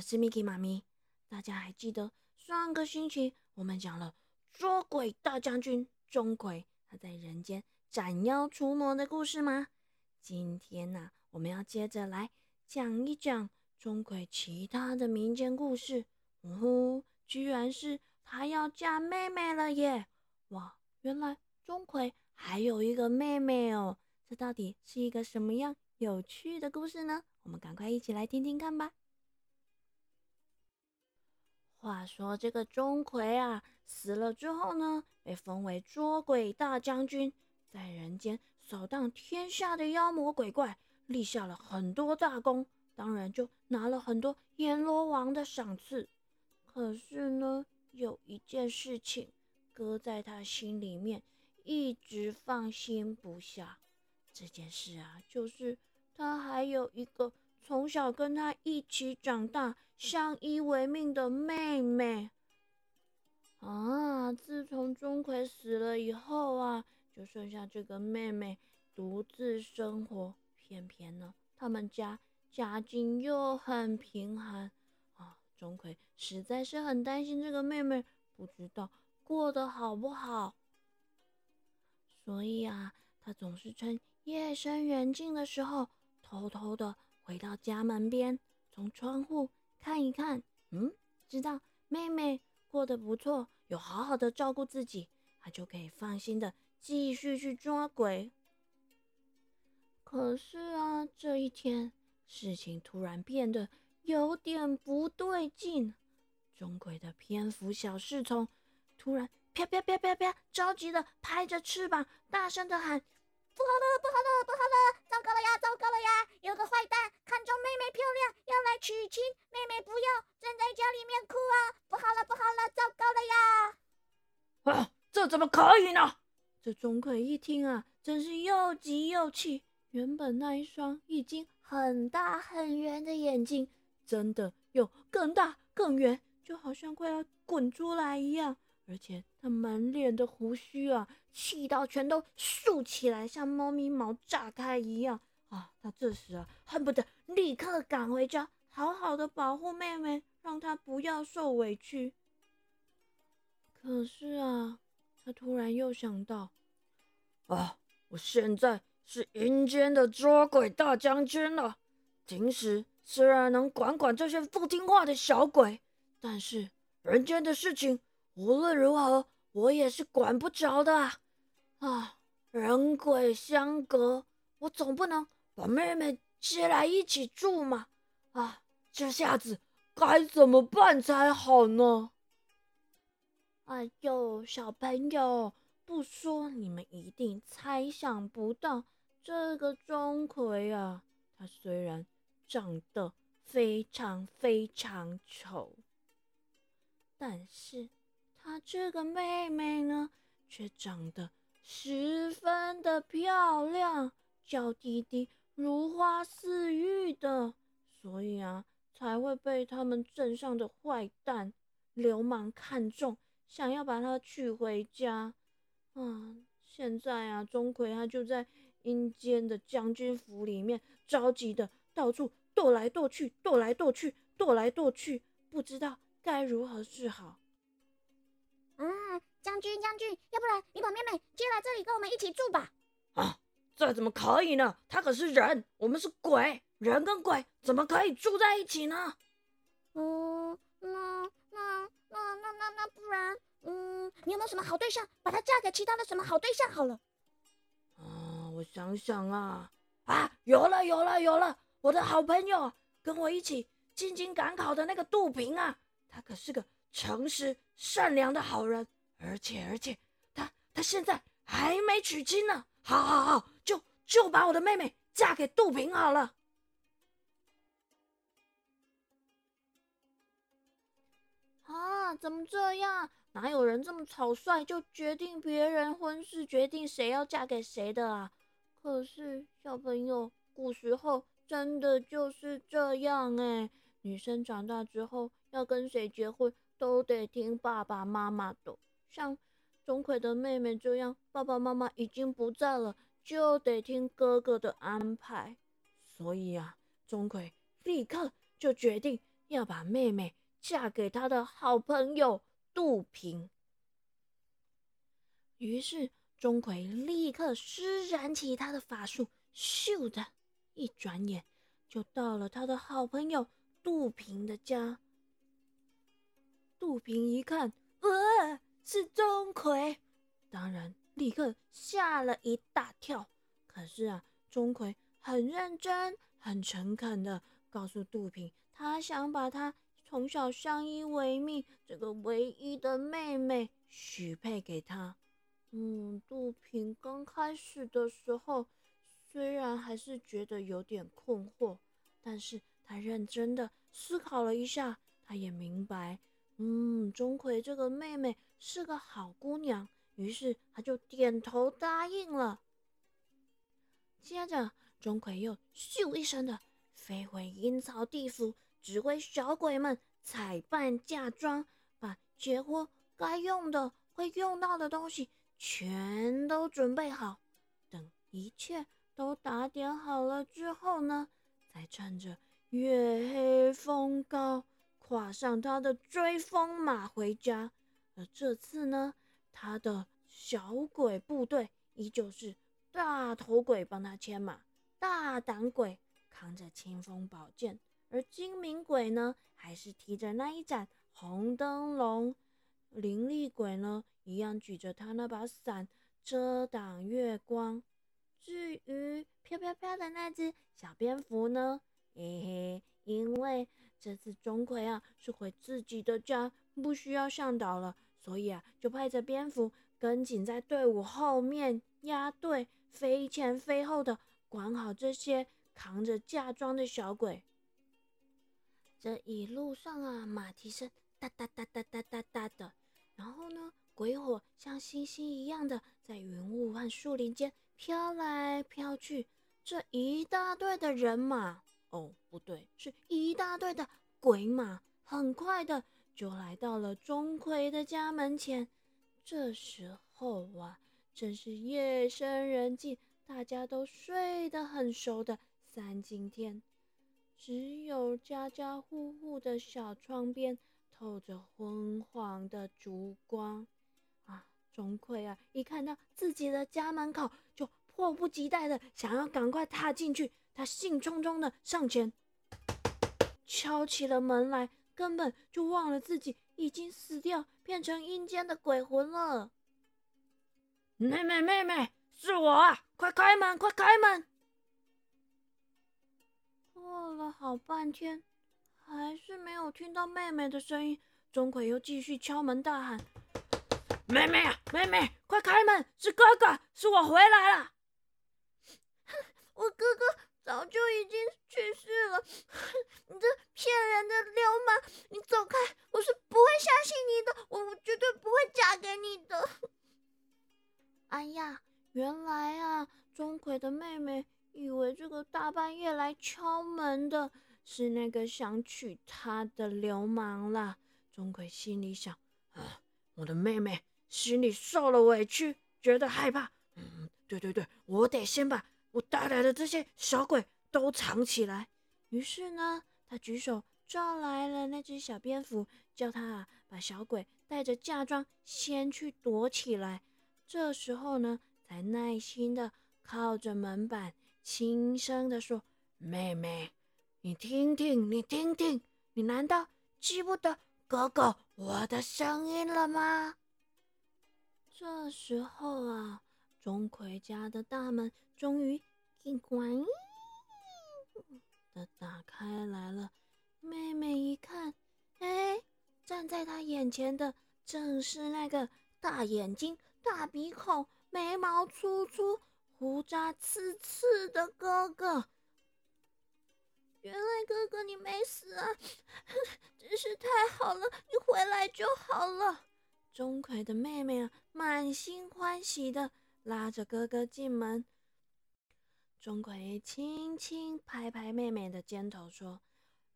[0.00, 0.84] 是 Miki 妈咪。
[1.28, 4.14] 大家还记得上个星期我们讲了
[4.52, 9.68] 捉鬼大将军钟馗他在人间斩妖除魔的故事吗？
[10.22, 12.30] 今天呢，我们要接着来
[12.68, 16.04] 讲一讲钟馗其他的民间故事。
[16.42, 20.06] 呜呼，居然是他要嫁妹妹了耶！
[20.48, 23.98] 哇，原来钟馗还有一个妹妹哦。
[24.28, 27.22] 这到底是一个什么样有趣的故事呢？
[27.42, 28.92] 我们赶快一起来听听看吧。
[31.86, 37.32] 话说这个钟馗啊，死了之后呢，被封为捉鬼大将军，
[37.70, 46.08] 在人间扫荡天下的妖魔鬼怪，立下了很多大功，当然就拿了很多阎罗王的赏赐。
[46.64, 49.28] 可是呢，有一件事情
[49.72, 51.22] 搁在他心里面，
[51.62, 53.78] 一直放心不下。
[54.32, 55.78] 这件事啊，就是
[56.12, 57.30] 他还有一个
[57.66, 62.30] 从小跟他一起长大、相依为命的妹妹
[63.58, 64.32] 啊。
[64.32, 68.56] 自从钟馗死了以后啊，就剩下这个妹妹
[68.94, 70.36] 独自生活。
[70.54, 72.20] 偏偏呢，他们家
[72.52, 74.70] 家境又很贫寒
[75.16, 75.36] 啊。
[75.56, 78.04] 钟馗实在是很担心这个妹妹
[78.36, 78.90] 不知道
[79.24, 80.54] 过得好不好，
[82.24, 83.98] 所以啊，他总是趁。
[84.22, 85.88] 夜深人静的时候，
[86.22, 88.38] 偷偷的回到家门边，
[88.70, 90.94] 从窗户看一看，嗯，
[91.28, 95.08] 知道妹妹过得不错，有好好的照顾自己，
[95.40, 98.30] 他就可以放心的继续去抓鬼。
[100.04, 101.90] 可是啊，这一天
[102.28, 103.68] 事情突然变得
[104.02, 105.94] 有点不对劲，
[106.54, 108.46] 钟馗的蝙蝠小侍从
[108.96, 113.02] 突然啪啪啪啪啪，着急的拍着翅膀，大声的喊。
[113.56, 114.76] 不好了，不好了，不好了！
[115.08, 116.28] 糟糕了呀，糟糕了呀！
[116.42, 120.06] 有个坏蛋看中妹妹漂亮，要来娶亲，妹妹不要，
[120.40, 121.72] 正在家里面哭啊！
[121.88, 124.76] 不好了，不好了，糟糕了呀！
[124.84, 126.18] 啊，这怎么可以呢？
[126.60, 129.62] 这钟馗一听啊，真是又急又气。
[129.92, 133.70] 原本那一双已经很大很圆的眼睛，
[134.04, 138.58] 真的有更大更圆，就好像快要滚出来一样。
[138.88, 145.20] 而且他满脸的胡须啊，气到全都竖起来，像猫咪毛炸开一样
[145.50, 145.70] 啊！
[145.80, 152.12] 他这时啊，恨不得立刻赶回家，好好的保护妹妹，让她不要受委屈。
[153.80, 154.80] 可是啊，
[155.24, 156.50] 他突然又想到，
[157.46, 157.78] 啊，
[158.08, 161.76] 我现在是阴间的捉鬼大将军了，
[162.26, 165.80] 平时虽然能管管这些不听话的小鬼，
[166.18, 166.68] 但是
[167.02, 168.00] 人间的事情。
[168.38, 169.26] 无论如何，
[169.56, 171.12] 我也是管不着的
[171.78, 172.18] 啊！
[172.50, 174.26] 人鬼相隔，
[174.58, 177.86] 我总不能把妹妹接来一起住嘛！
[178.32, 178.60] 啊，
[178.92, 179.58] 这下子
[179.94, 182.10] 该怎么办才好呢？
[183.64, 185.54] 哎呦，小朋友，
[185.86, 188.84] 不说你们一定猜想不到，
[189.24, 191.02] 这个钟馗啊，
[191.38, 192.04] 他虽然
[192.46, 193.14] 长得
[193.46, 195.72] 非常非常丑，
[197.16, 197.88] 但是。
[198.46, 200.08] 他这个妹妹呢，
[200.48, 201.32] 却长得
[201.64, 204.12] 十分的漂亮，
[204.46, 207.54] 娇滴滴、如花似玉的，
[208.00, 208.64] 所以啊，
[208.94, 211.52] 才会被他们镇上的坏蛋、
[211.94, 213.16] 流氓看中，
[213.48, 215.34] 想要把她娶回家。
[215.94, 218.46] 啊，现在啊，钟馗他就在
[218.82, 225.20] 阴间的将军府里面，着急的到处踱来踱去，踱来踱去，踱来踱去，
[225.50, 227.40] 不知道该如何是好。
[229.46, 232.72] 嗯，将军将军，要不然你把妹妹接来这里跟我们一起住吧。
[233.14, 233.38] 啊，
[233.76, 234.76] 这怎么可以呢？
[234.88, 239.14] 她可是人，我们是鬼，人跟鬼怎么可以住在一起呢？
[239.94, 246.98] 嗯，那那那那那那不然，嗯，你有没有什么好对象，把她嫁给其他的什么好对象好了？
[247.98, 249.70] 啊，我想想啊，
[250.06, 255.78] 啊，有了有了有了，我的好朋友，跟我一起进京赶考的那个杜平啊，
[256.08, 256.64] 他可是个。
[256.92, 258.86] 诚实善良的好人，
[259.18, 259.96] 而且而且，
[260.34, 262.64] 他他现在还没娶亲呢。
[262.82, 266.34] 好好好，就就把我的妹妹嫁给杜平好了。
[271.64, 273.10] 啊，怎么这样？
[273.32, 278.30] 哪有人这么草率就决定别人婚事，决定谁要嫁给谁的啊？
[278.80, 283.70] 可是小朋友，古时候真的就是这样哎。
[284.02, 286.54] 女生长大之后要跟谁结婚？
[286.78, 288.78] 都得听爸爸妈妈的，
[289.16, 289.38] 像
[289.82, 295.56] 钟馗的妹妹这样，爸爸妈妈已经不在了，就得听哥哥的安排。
[296.06, 296.76] 所以啊，
[297.06, 297.50] 钟馗
[297.82, 299.18] 立刻就决定
[299.48, 302.42] 要把妹妹嫁给他的好朋友
[302.74, 303.48] 杜平。
[305.56, 310.26] 于是钟馗立刻施展起他的法术，咻的
[310.74, 311.42] 一转眼
[311.88, 313.46] 就到了他的好朋友
[313.82, 314.98] 杜平的家。
[316.78, 319.96] 杜平一看，呃，是钟馗，
[320.48, 323.26] 当然立刻吓了一大跳。
[323.66, 329.74] 可是啊，钟馗很认真、很诚恳的告诉杜平，他想把他
[330.04, 335.16] 从小相依为命这个唯一的妹妹许配给他。
[335.72, 338.68] 嗯，杜平刚开始的时候，
[339.26, 341.78] 虽然还是觉得有点困惑，
[342.22, 346.20] 但是他认真的思考了一下，他也明白。
[346.58, 352.60] 嗯，钟馗这个妹妹是个好姑娘，于是他就点头答应了。
[354.22, 356.60] 接着，钟馗又咻一声的
[356.94, 361.66] 飞回阴曹地府，指挥小鬼们采办嫁妆，
[361.98, 365.28] 把结婚该用的、会用到的东西
[365.58, 367.38] 全都准备好。
[367.90, 371.28] 等一切都打点好了之后呢，
[371.72, 372.38] 再趁着
[372.70, 374.64] 月黑风高。
[375.08, 377.70] 跨上他的追风马回家，
[378.16, 379.14] 而这次呢，
[379.52, 382.56] 他的小鬼部队依旧是
[382.90, 384.62] 大头鬼帮他牵马，
[384.98, 387.78] 大胆鬼扛着清风宝剑，
[388.10, 392.34] 而精明鬼呢，还是提着那一盏红灯笼，
[392.90, 395.86] 伶俐鬼呢，一样举着他那把伞
[396.24, 397.80] 遮挡月光。
[398.42, 401.80] 至于飘飘飘的那只小蝙蝠呢，
[402.12, 403.68] 嘿嘿，因为。
[404.00, 417.42] 这次钟馗啊是回自己的家，不需要向导了，所以啊就派着蝙蝠跟紧在队伍后面压队，飞前飞后的管好这些扛着嫁妆的小鬼。
[418.98, 422.72] 这一路上啊，马蹄声哒哒哒哒哒哒哒的，
[423.14, 429.26] 然后呢，鬼火像星星一样的在云雾和树林间飘来飘去，
[429.64, 431.62] 这一大队的人马。
[431.90, 433.88] 哦，不对，是一大队的
[434.20, 435.84] 鬼马，很快的
[436.14, 438.68] 就来到了钟馗的家门前。
[439.24, 440.78] 这时候啊，
[441.14, 446.62] 正是夜深人静，大家都睡得很熟的三更天，
[447.36, 450.58] 只有家家户户的小窗边
[450.92, 453.66] 透着昏黄的烛光。
[454.26, 460.30] 啊，钟馗啊，一看到自己的家门口，就迫不及待的想要赶快踏进去。
[460.56, 462.10] 他兴冲冲的上前，
[463.46, 469.50] 敲起了门来，根本就忘了自己已经死掉，变成阴间的鬼魂了。
[470.96, 472.74] 妹妹，妹妹，是我！
[472.96, 474.26] 快开门，快开门！
[476.72, 478.22] 过了好半天，
[478.86, 480.98] 还是没有听到妹妹的声音。
[481.30, 482.98] 钟馗又继续敲门大喊
[484.08, 485.84] ：“妹妹啊，妹妹，快开门！
[485.98, 487.72] 是哥哥，是我回来了。
[489.52, 490.25] ”我哥哥。
[490.46, 492.24] 早就已经去世了，
[493.10, 494.80] 你这骗人的流氓！
[495.10, 495.58] 你走开，
[495.90, 499.48] 我是不会相信你的，我我绝对不会嫁给你的。
[501.08, 507.32] 哎呀，原来啊，钟馗的妹妹以为这个大半夜来敲门的
[507.64, 510.76] 是那个想娶她的流氓啦。
[511.12, 512.16] 钟馗心里想：
[512.52, 512.82] 啊，
[513.16, 516.52] 我的妹妹心里受了委屈，觉得害怕。
[516.76, 518.64] 嗯，对对对，我得先把。
[518.96, 521.68] 我带来的这些小鬼都藏起来。
[522.08, 530.00] 于是呢，他举手叫来了那只小蝙蝠，叫他啊把小鬼带着嫁妆先去躲起来。
[530.46, 532.72] 这时候呢，才耐心的
[533.02, 535.62] 靠着门板，轻声的说
[535.98, 536.72] ：“妹妹，
[537.20, 538.80] 你听听，你听听，
[539.12, 539.68] 你难道
[540.00, 543.34] 记不得哥哥我的声音了吗？”
[544.74, 546.22] 这时候啊。
[546.62, 548.80] 钟馗家的大门终于
[549.22, 549.86] “叮咣”
[551.72, 553.10] 的打开来了。
[553.60, 554.74] 妹妹一看，
[555.18, 555.62] 哎，
[556.04, 558.68] 站在她眼前的正是那个
[559.00, 562.38] 大眼睛、大鼻孔、眉毛粗粗、
[562.78, 565.28] 胡渣刺刺的哥哥。
[567.00, 568.68] 原来哥哥你没死啊！
[569.78, 570.28] 真是太
[570.58, 572.66] 好了，你回来就好了。
[573.12, 576.10] 钟馗的妹妹啊，满心欢喜的。
[576.42, 577.84] 拉着哥哥进门，
[579.20, 582.60] 钟馗轻轻拍拍妹妹的肩头，说：“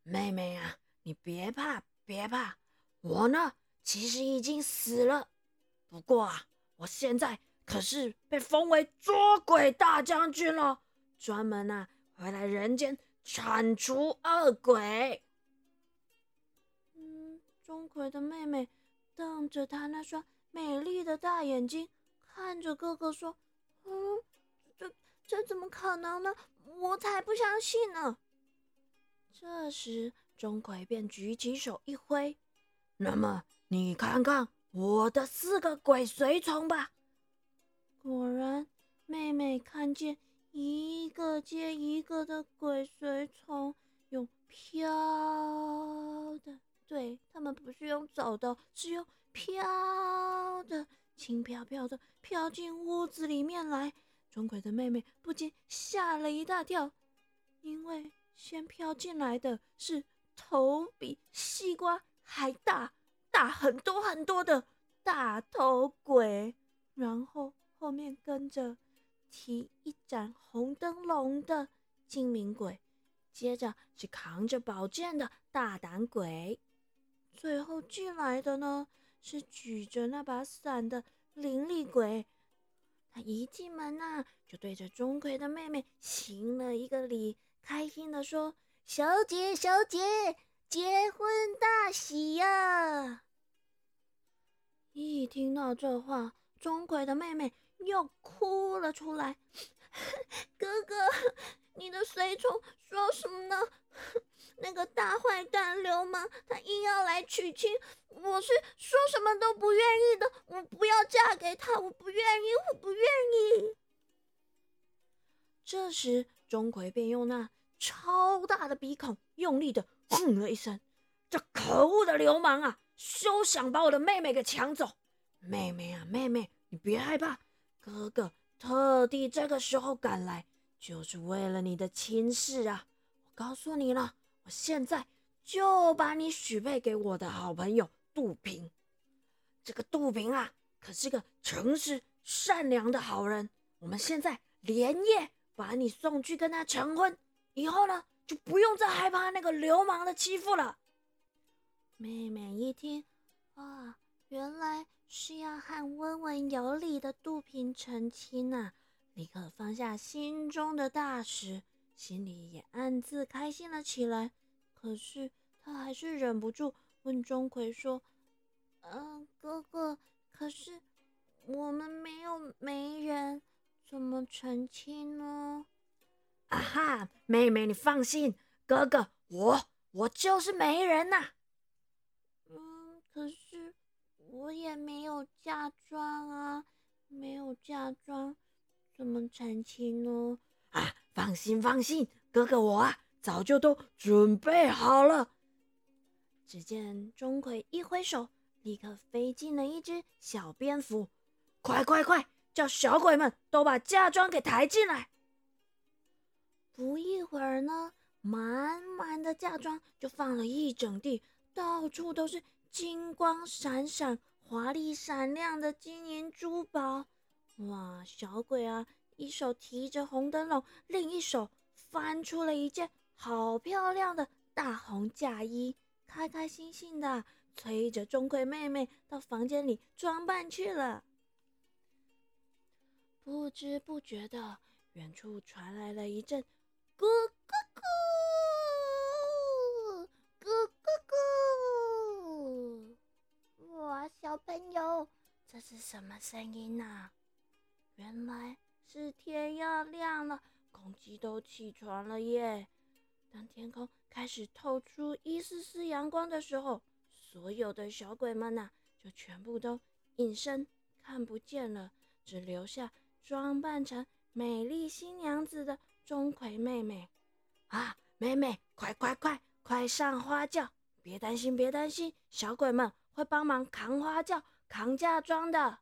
[0.03, 2.57] 妹妹啊，你别怕，别怕，
[3.01, 3.53] 我呢，
[3.85, 5.29] 其实已经死了，
[5.89, 10.81] 不过啊，我现在可是被封为捉鬼大将军了，
[11.19, 15.23] 专门啊回来人间铲除恶鬼。
[16.95, 18.69] 嗯，钟馗的妹妹
[19.15, 21.89] 瞪着他那双美丽的大眼睛，
[22.27, 23.37] 看着哥哥说
[23.87, 24.23] ：“嗯，
[25.31, 26.35] 这怎么可能呢？
[26.65, 28.19] 我才不相信呢！”
[29.33, 32.37] 这时，钟馗便举起手一挥
[32.99, 36.91] ：“那么，你看看我的四个鬼随从吧。”
[38.03, 38.67] 果然，
[39.07, 40.19] 妹妹看见
[40.51, 43.77] 一个接一个的鬼随从
[44.09, 44.91] 用飘
[46.45, 46.59] 的，
[46.89, 53.93] 对他们不是用走的，是用飘的，轻飘飘的飘进屋子里面来。
[54.31, 56.93] 钟馗的妹妹不禁吓了一大跳，
[57.61, 60.05] 因为先飘进来的是
[60.37, 62.93] 头比西瓜还大、
[63.31, 64.67] 大很多很多的
[65.03, 66.55] 大头鬼，
[66.95, 67.53] 然后。
[67.83, 68.77] 后面跟着
[69.31, 71.69] 提一盏红灯笼的
[72.07, 72.79] 精明鬼，
[73.33, 76.61] 接着是扛着宝剑的大胆鬼，
[77.33, 78.87] 最后进来的呢
[79.23, 82.27] 是举着那把伞的伶俐鬼。
[83.13, 88.55] 他一进门呐，就对着钟馗的妹妹行了一个礼，开心的说
[88.87, 89.99] ：“小姐，小姐，
[90.69, 93.23] 结婚大喜呀！”
[94.93, 97.53] 一听到这话，钟馗的妹妹。
[97.81, 99.39] 又哭了出来，
[100.59, 100.95] 哥哥，
[101.75, 103.57] 你的随从说什么呢？
[104.63, 107.73] 那个大坏蛋流氓，他硬要来娶亲，
[108.09, 113.77] 我是说什么都不愿意的，我不要嫁给他，我不愿意，我不愿意。
[115.65, 117.49] 这时，钟馗便用那
[117.79, 120.81] 超大的鼻孔用力的哼了一声
[121.31, 124.91] ：“这可恶的流氓啊，休想把我的妹妹给抢走！
[125.39, 127.39] 妹妹啊，妹妹，你别害怕。”
[127.81, 130.45] 哥哥特地这个时候赶来，
[130.81, 132.87] 就是为了你的亲事啊！
[133.27, 135.07] 我告诉你了，我现在
[135.45, 138.71] 就把你许配给我的好朋友杜平。
[139.63, 143.51] 这个杜平啊，可是个诚实善良的好人。
[143.79, 147.17] 我们现在连夜把你送去跟他成婚，
[147.53, 150.79] 以后呢，就不用再害怕那个流氓的欺负了。
[151.99, 153.05] 妹妹一听，
[153.55, 154.87] 啊，原来。
[155.13, 158.71] 是要和温文有礼的杜平成亲呐！
[159.15, 161.63] 立刻放下心中的大石，
[161.95, 164.31] 心里也暗自开心了起来。
[164.75, 168.03] 可是他还是忍不住问钟馗说
[168.83, 169.99] ：“嗯，哥哥，
[170.33, 170.81] 可是
[171.47, 173.43] 我们没有媒人，
[173.89, 175.67] 怎么成亲呢？”
[176.49, 178.35] 啊哈，妹妹你放心，
[178.67, 179.61] 哥哥我
[179.93, 181.31] 我就是媒人呐。
[182.49, 183.75] 嗯，可是。
[184.33, 186.65] 我也没有嫁妆啊，
[187.09, 188.37] 没有嫁妆，
[189.01, 190.39] 怎么成亲呢？
[190.73, 195.31] 啊，放心放心，哥哥我啊，早就都准备好了。
[196.47, 198.29] 只见钟馗一挥手，
[198.61, 201.09] 立刻飞进了一只小蝙蝠，
[201.63, 205.09] 快快快，叫小鬼们都把嫁妆给抬进来。
[206.71, 211.23] 不一会儿呢，满满的嫁妆就放了一整地，
[211.55, 212.43] 到处都是。
[212.71, 217.07] 金光闪闪、华丽闪亮的金银珠宝，
[217.69, 218.03] 哇！
[218.07, 218.87] 小鬼啊，
[219.17, 225.77] 一手提着红灯笼，另一手翻出了一件好漂亮的大红嫁衣，
[226.07, 227.25] 开开心心的
[227.55, 231.05] 催着钟馗妹妹到房间里装扮去了。
[233.23, 234.59] 不知不觉的，
[234.95, 236.43] 远处传来了一阵
[236.97, 237.05] “咕
[237.47, 237.83] 咕咕
[240.41, 240.89] 咕咕
[243.59, 243.77] 咕。
[243.77, 244.09] 哇”。
[244.21, 245.07] 小朋友，
[245.47, 247.11] 这是什么声音呢？
[247.97, 248.57] 原来
[248.87, 250.43] 是天要亮了，
[250.73, 252.69] 公鸡都起床了耶！
[253.31, 256.83] 当天空开始透出一丝丝阳光的时候，
[257.15, 258.71] 所有的小鬼们呐，
[259.03, 259.81] 就全部都
[260.17, 260.67] 隐身
[261.03, 261.93] 看不见了，
[262.25, 262.93] 只留下
[263.25, 267.09] 装扮成美丽新娘子的钟馗妹妹。
[267.69, 270.71] 啊，妹妹，快快快，快上花轿！
[271.03, 272.93] 别担心，别担心，小鬼们。
[273.13, 275.81] 会帮忙扛花轿、扛嫁妆的。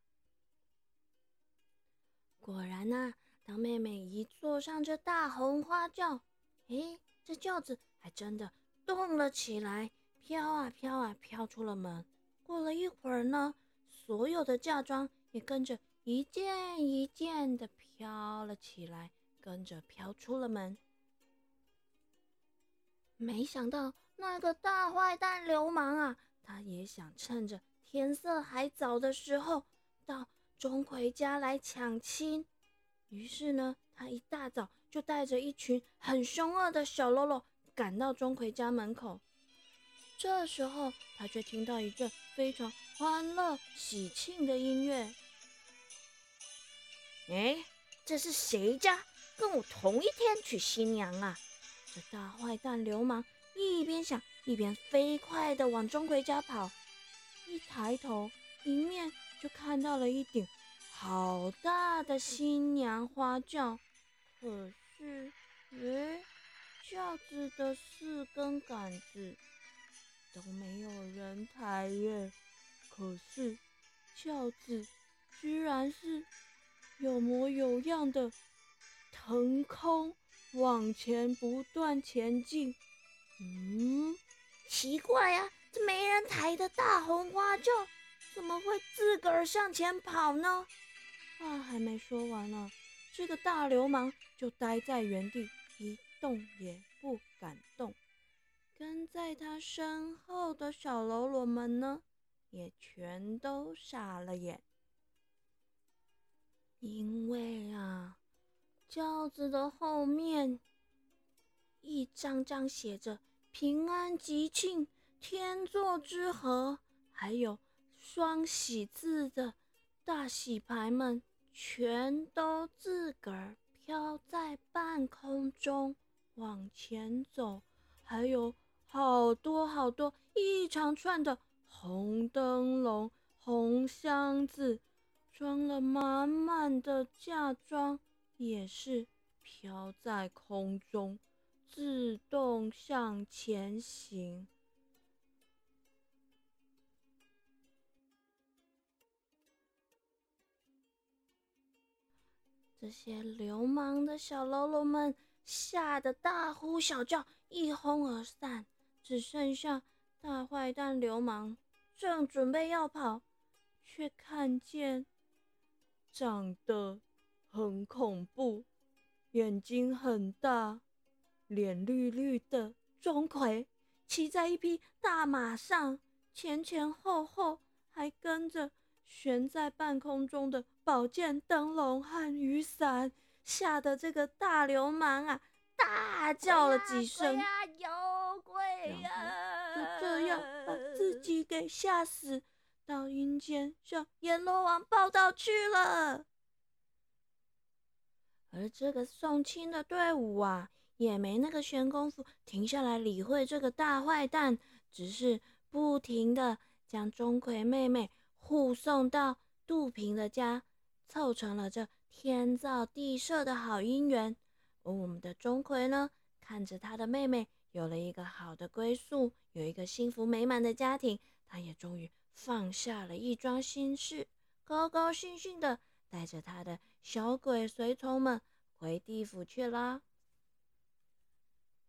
[2.40, 3.12] 果然呐，
[3.44, 6.20] 当妹妹一坐上这大红花轿，
[6.68, 8.50] 诶，这轿子还真的
[8.86, 9.90] 动了起来，
[10.22, 12.04] 飘啊飘啊飘出了门。
[12.46, 13.54] 过了一会儿呢，
[13.90, 20.78] 所有的嫁妆也跟着一件一件的飘了起来，跟着飘出了门。
[23.18, 26.16] 没想到那个大坏蛋流氓啊！
[26.40, 29.64] 他也想趁着天色还早的时候
[30.58, 32.44] 钟馗家来抢亲，
[33.10, 37.44] 于是呢，他一大早就带着一群很凶恶的小喽啰
[37.76, 39.20] 赶到钟馗家门口。
[40.18, 45.14] 这时候，他却听到一阵非常欢乐、喜庆的音乐。
[47.28, 47.64] 哎，
[48.04, 49.04] 这是谁家
[49.36, 51.38] 跟我同一天娶新娘啊？
[51.94, 53.24] 这大坏蛋流氓
[53.54, 56.68] 一边想，一边飞快地往钟馗家跑。
[57.46, 58.28] 一抬头，
[58.64, 59.10] 迎面
[59.40, 60.46] 就看到了一顶
[60.92, 63.78] 好大的新娘花轿。
[64.40, 65.32] 可是，
[65.72, 66.22] 诶，
[66.90, 69.36] 轿子的四根杆子
[70.34, 72.32] 都没有人抬耶。
[72.90, 73.56] 可是，
[74.22, 74.86] 轿子
[75.40, 76.24] 居然是
[76.98, 78.30] 有模有样的
[79.12, 80.14] 腾空
[80.54, 82.74] 往前不断前进。
[83.40, 84.16] 嗯，
[84.68, 85.48] 奇怪呀。
[85.70, 87.70] 这没人抬的大红花轿，
[88.38, 90.64] 怎么会自个儿向前跑呢？
[91.40, 92.70] 话还没说完呢，
[93.12, 97.92] 这个大流氓就呆在原地，一动也不敢动。
[98.76, 102.00] 跟在他身后的小喽啰们呢，
[102.50, 104.62] 也全都傻了眼。
[106.78, 108.18] 因为啊，
[108.88, 110.60] 轿子的后面
[111.80, 113.18] 一张张写着
[113.50, 114.86] “平安吉庆”。
[115.20, 116.78] 天作之合，
[117.10, 117.58] 还有
[118.10, 119.52] 双喜字的
[120.02, 121.22] 大喜牌们，
[121.52, 125.94] 全都自个儿飘在半空中
[126.36, 127.60] 往前走，
[128.02, 128.54] 还有
[128.86, 131.36] 好多好多一长串的
[131.68, 133.10] 红灯笼、
[133.44, 134.80] 红箱子，
[135.30, 138.00] 装了满满的嫁妆，
[138.38, 139.06] 也是
[139.42, 141.18] 飘在空中，
[141.68, 144.48] 自动向前行。
[152.80, 155.12] 这些流氓的小喽啰们
[155.44, 158.66] 吓得大呼小叫，一哄而散，
[159.02, 159.82] 只剩下
[160.20, 161.56] 大坏蛋流氓
[161.96, 163.22] 正准备要跑，
[163.84, 165.06] 却看见
[166.12, 167.00] 长得
[167.50, 168.64] 很恐怖、
[169.32, 170.80] 眼睛很大、
[171.48, 173.66] 脸绿绿的钟馗，
[174.06, 175.98] 骑在一匹大马上，
[176.32, 177.58] 前前后后
[177.90, 178.70] 还跟着。
[179.10, 183.12] 悬在半空中的宝剑、灯笼和雨伞，
[183.44, 185.38] 吓得这个大流氓啊
[185.76, 187.36] 大叫了几声，
[187.76, 189.74] 有鬼呀！
[189.76, 192.42] 就这样把自己给吓死，
[192.86, 196.24] 到阴间向阎罗王报道去了。
[198.50, 204.58] 而这个送亲的队伍啊，也没那个闲工夫停下来理会这个大坏蛋，
[204.90, 208.10] 只是不停的将钟馗妹妹。
[208.38, 210.62] 护送到杜平的家，
[211.08, 214.36] 凑成了这天造地设的好姻缘。
[214.82, 224.28] 而我们的钟馗呢，看着他的妹妹有了一个好的归宿，有一个幸福美满的家庭，他也终于放下了一桩心事，
[224.64, 228.40] 高高兴兴的带着他的小鬼随从们
[228.78, 230.02] 回地府去啦。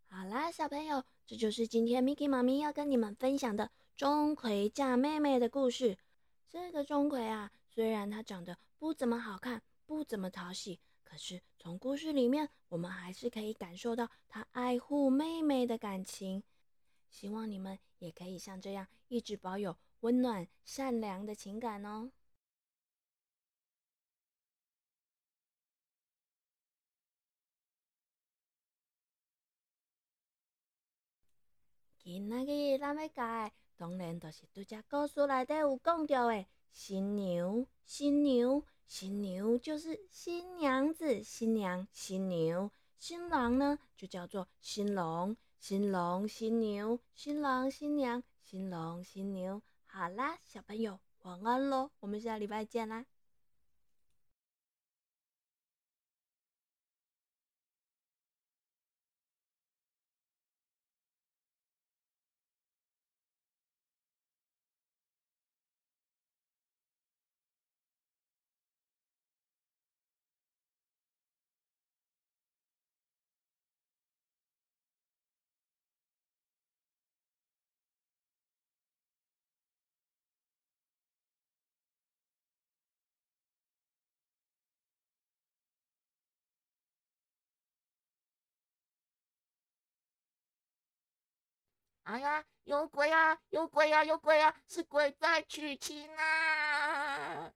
[0.08, 5.98] 好啦，小朋友，这就是今天 Miki 妈咪要跟你们分享的钟馗嫁妹妹的故事。
[6.50, 16.42] 这个钟馗啊，虽然他长得不怎么好看，不怎么讨喜，可是从故事里面，我们还是可以感受到他爱护妹妹的感情。
[17.10, 22.10] 希望你们也可以像这样，一直保有温暖、善良的情感哦。
[31.98, 33.52] 今仔日咱要教。
[33.76, 49.62] 当然，就是拄只故事内底有讲到的新娘，新娘，新娘就是新娘子，新娘，新娘，新郎呢就叫做新郎，新郎，新娘，新郎，新娘，新郎，新娘。
[49.86, 53.06] 好啦，小朋友，晚安喽，我们下礼拜见啦。
[92.10, 93.38] 哎呀，有鬼啊！
[93.52, 94.04] 有鬼啊！
[94.04, 94.56] 有鬼啊！
[94.68, 97.52] 是鬼在娶亲啊！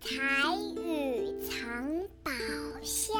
[0.00, 0.16] 彩
[0.76, 2.32] 雨藏宝
[2.82, 3.19] 箱。